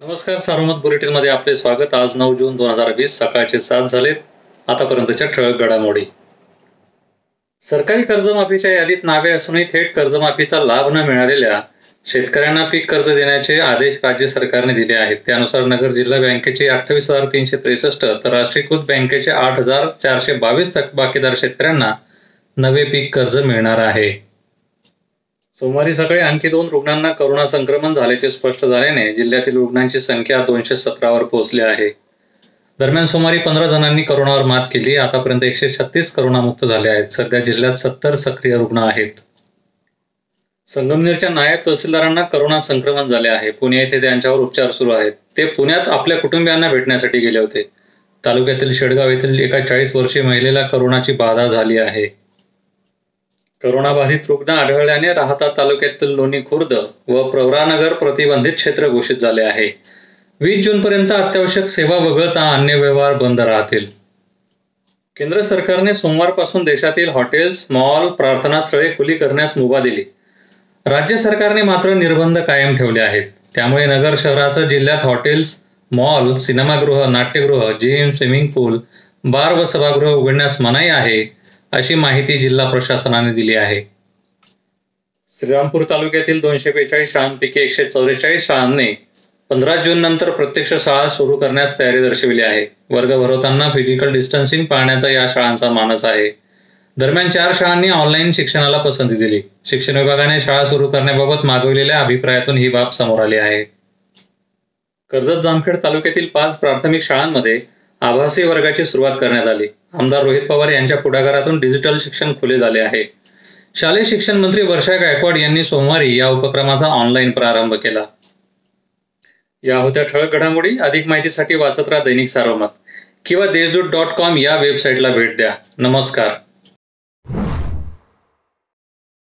नमस्कार 0.00 0.38
सार्वमत 0.38 0.74
बुलेटिनमध्ये 0.82 1.30
आपले 1.30 1.54
स्वागत. 1.56 1.94
आज 1.94 2.16
नऊ 2.16 2.34
जून 2.34 2.56
दोन 2.56 2.70
हजार 2.70 2.92
वीस 2.96 3.16
सकाळचे 3.18 3.58
सात 3.60 3.88
झालेत. 3.88 4.14
आतापर्यंतच्या 4.68 5.26
ठळक 5.26 5.58
घडामोडी. 5.60 6.04
सरकारी 7.62 8.02
कर्जमाफीच्या 8.02 8.72
यादीत 8.72 9.04
नावे 9.04 9.30
असूनही 9.30 9.64
थेट 9.72 9.92
कर्जमाफीचा 9.94 10.60
लाभ 10.64 10.88
न 10.92 11.02
मिळालेल्या 11.06 11.60
शेतकऱ्यांना 12.06 12.64
पीक 12.64 12.90
कर्ज 12.90 13.10
देण्याचे 13.10 13.58
आदेश 13.60 14.00
राज्य 14.04 14.26
सरकारने 14.26 14.74
दिले 14.74 14.94
आहेत. 14.94 15.16
त्यानुसार 15.26 15.66
नगर 15.66 15.92
जिल्हा 15.92 16.20
बँकेचे 16.20 16.68
अठ्ठावीस 16.68 17.10
हजार 17.10 17.26
तीनशे 17.32 17.56
त्रेसष्ट 17.56 18.06
तर 18.24 18.30
राष्ट्रीयकृत 18.30 18.86
बँकेचे 18.88 19.30
आठ 19.32 19.58
हजार 19.58 19.86
चारशे 20.02 20.32
बावीस 20.38 20.76
बाकीदार 20.94 21.34
शेतकऱ्यांना 21.36 21.92
नवे 22.56 22.84
पीक 22.84 23.14
कर्ज 23.14 23.36
मिळणार 23.36 23.78
आहे. 23.78 24.10
सोमवारी 25.60 25.94
सकाळी 25.94 26.20
आणखी 26.20 26.48
दोन 26.48 26.68
रुग्णांना 26.68 27.12
कोरोना 27.12 27.46
संक्रमण 27.46 27.92
झाल्याचे 27.92 28.30
स्पष्ट 28.30 28.66
झाल्याने 28.66 29.14
जिल्ह्यातील 29.14 29.56
रुग्णांची 29.56 30.00
संख्या 30.00 30.42
दोनशे 30.42 30.76
सतरावर 30.76 31.22
पोहोचली 31.22 31.62
आहे. 31.62 31.88
दरम्यान 32.78 33.06
सुमारे 33.06 33.38
पंधरा 33.38 33.66
जणांनी 33.66 34.02
करोनावर 34.02 34.42
मात 34.42 34.66
केली. 34.72 34.96
आतापर्यंत 34.96 35.44
एकशे 35.44 35.68
छत्तीस 35.68 36.12
करोनामुक्त 36.12 36.64
झाले 36.64 36.88
आहेत. 36.88 37.04
सध्या 37.10 37.40
जिल्ह्यात 37.40 37.74
सत्तर 37.74 38.14
सक्रिय 38.14 38.56
रुग्ण 38.56 38.78
आहेत. 38.78 39.10
संगमनेरच्या 40.66 41.28
नायब 41.28 41.58
तहसीलदारांना 41.66 42.22
करोना 42.22 42.60
संक्रमण 42.60 43.06
झाले 43.06 43.28
आहे. 43.28 43.50
पुणे 43.50 43.76
येथे 43.76 44.00
त्यांच्यावर 44.00 44.38
उपचार 44.38 44.70
सुरू 44.70 44.90
आहेत. 44.90 45.12
ते 45.36 45.44
पुण्यात 45.44 45.88
आपल्या 45.88 46.18
कुटुंबियांना 46.18 46.68
भेटण्यासाठी 46.68 47.18
गेले 47.18 47.38
होते. 47.38 47.70
तालुक्यातील 48.24 48.72
शेडगाव 48.72 49.10
येथील 49.10 49.40
एका 49.40 49.60
चाळीस 49.60 49.96
वर्षीय 49.96 50.22
महिलेला 50.22 50.62
करोनाची 50.62 51.12
बाधा 51.12 51.46
झाली 51.46 51.78
आहे. 51.78 52.20
करोनाबाधित 53.62 54.18
रुग्ण 54.28 54.52
आढळल्याने 54.52 55.12
राहता 55.12 55.48
तालुक्यातील 55.56 56.08
लोणी 56.08 56.40
खुर्द 56.40 56.74
व 57.08 57.30
प्रवरानगर 57.30 57.92
प्रतिबंधित 57.92 58.52
क्षेत्र 58.52 58.88
घोषित 58.88 59.16
झाले 59.16 59.42
आहे. 59.42 59.80
वीस 60.40 60.64
जूनपर्यंत 60.64 61.12
अत्यावश्यक 61.12 61.66
सेवा 61.66 61.96
वगळता 61.96 62.50
अन्य 62.50 62.74
व्यवहार 62.74 63.14
बंद 63.14 63.40
राहतील. 63.40 63.86
केंद्र 65.16 65.40
सरकारने 65.40 65.94
सोमवारपासून 65.94 66.64
देशातील 66.64 67.08
हॉटेल्स 67.08 67.66
मॉल 67.70 68.08
प्रार्थनास्थळे 68.08 68.90
खुली 68.90 69.14
करण्यास 69.14 69.58
मुभा 69.58 69.80
दिली. 69.80 70.04
राज्य 70.86 71.16
सरकारने 71.16 71.62
मात्र 71.62 71.94
निर्बंध 71.94 72.38
कायम 72.38 72.76
ठेवले 72.76 73.00
आहेत. 73.00 73.22
त्यामुळे 73.54 73.86
नगर 73.86 74.14
शहरासह 74.18 74.64
जिल्ह्यात 74.64 75.04
हॉटेल्स 75.04 75.60
मॉल 75.90 76.36
सिनेमागृह 76.36 77.06
नाट्यगृह 77.06 77.72
जिम 77.72 78.10
स्विमिंग 78.10 78.46
पूल 78.46 78.78
बार 79.24 79.52
व 79.52 79.64
सभागृह 79.64 80.10
उघडण्यास 80.10 80.60
मनाई 80.60 80.88
आहे. 80.88 81.39
अशी 81.72 81.94
माहिती 81.94 82.38
जिल्हा 82.38 82.70
प्रशासनाने 82.70 83.32
दिली 83.32 83.54
आहे. 83.54 83.82
श्रीरामपूर 85.38 85.82
तालुक्यातील 85.90 86.40
दोनशे 86.40 86.70
बेचाळीस 86.70 87.12
शाळांपैकी 87.12 87.60
एकशे 87.60 87.84
चौवेचाळीस 87.84 88.46
शाळांनी 88.46 88.88
पंधरा 89.50 89.76
जून 89.76 89.98
नंतर 89.98 90.30
प्रत्यक्ष 90.30 90.74
शाळा 90.74 91.08
सुरू 91.08 91.36
करण्यास 91.36 91.78
तयारी 91.78 92.00
दर्शविली 92.02 92.42
आहे. 92.42 92.66
वर्ग 92.90 93.16
भरवताना 93.16 93.68
फिजिकल 93.68 94.12
डिस्टन्सिंग 94.12 94.64
पाळण्याचा 94.64 95.08
या 95.08 95.26
शाळांचा 95.28 95.70
मानस 95.70 96.04
आहे. 96.04 96.30
दरम्यान 96.96 97.28
चार 97.28 97.52
शाळांनी 97.54 97.90
ऑनलाईन 97.90 98.32
शिक्षणाला 98.32 98.78
पसंती 98.78 99.14
दिली. 99.14 99.42
शिक्षण 99.64 99.96
विभागाने 99.96 100.40
शाळा 100.40 100.64
सुरू 100.64 100.88
करण्याबाबत 100.88 101.44
मागवलेल्या 101.44 102.00
अभिप्रायातून 102.00 102.56
ही 102.56 102.68
बाब 102.68 102.90
समोर 102.90 103.20
आली 103.20 103.36
आहे. 103.36 103.64
कर्जत 105.10 105.40
जामखेड 105.40 105.76
तालुक्यातील 105.82 106.26
पाच 106.26 106.58
प्राथमिक 106.58 107.02
शाळांमध्ये 107.02 107.60
आभासी 108.00 108.42
वर्गाची 108.42 108.84
सुरुवात 108.84 109.16
करण्यात 109.20 109.46
आली. 109.46 109.66
आमदार 109.94 110.22
रोहित 110.22 110.42
पवार 110.42 110.68
यांच्या 110.68 110.96
पुढाकारातून 110.96 111.60
डिजिटल 111.60 111.98
शिक्षण 111.98 112.32
खुले 112.32 112.58
झाले 112.58 112.80
आहे. 112.80 113.12
शालेय 113.74 114.04
शिक्षण 114.04 114.36
मंत्री 114.36 114.62
वर्षा 114.62 114.96
गायकवाड 114.96 115.38
यांनी 115.38 115.64
सोमवारी 115.64 116.18
या 116.18 116.28
उपक्रमाचा 116.28 116.86
ऑनलाईन 116.86 117.30
प्रारंभ 117.30 117.74
केला. 117.74 118.04
या 119.62 119.76
होत्या 119.76 120.02
ठळक 120.02 120.32
घडामोडी. 120.32 120.78
अधिक 120.78 121.06
माहितीसाठी 121.06 121.54
वाचत 121.54 121.88
राहा 121.88 122.04
दैनिक 122.04 122.28
सारोमत. 122.28 122.68
किंवा 123.26 123.46
देशदूत 123.46 123.84
डॉट 123.84 124.06
कॉम 124.06 124.36
या 124.38 124.56
वेबसाईटला 124.56 125.08
भेट 125.08 125.36
द्या. 125.36 125.54
नमस्कार. 125.78 126.28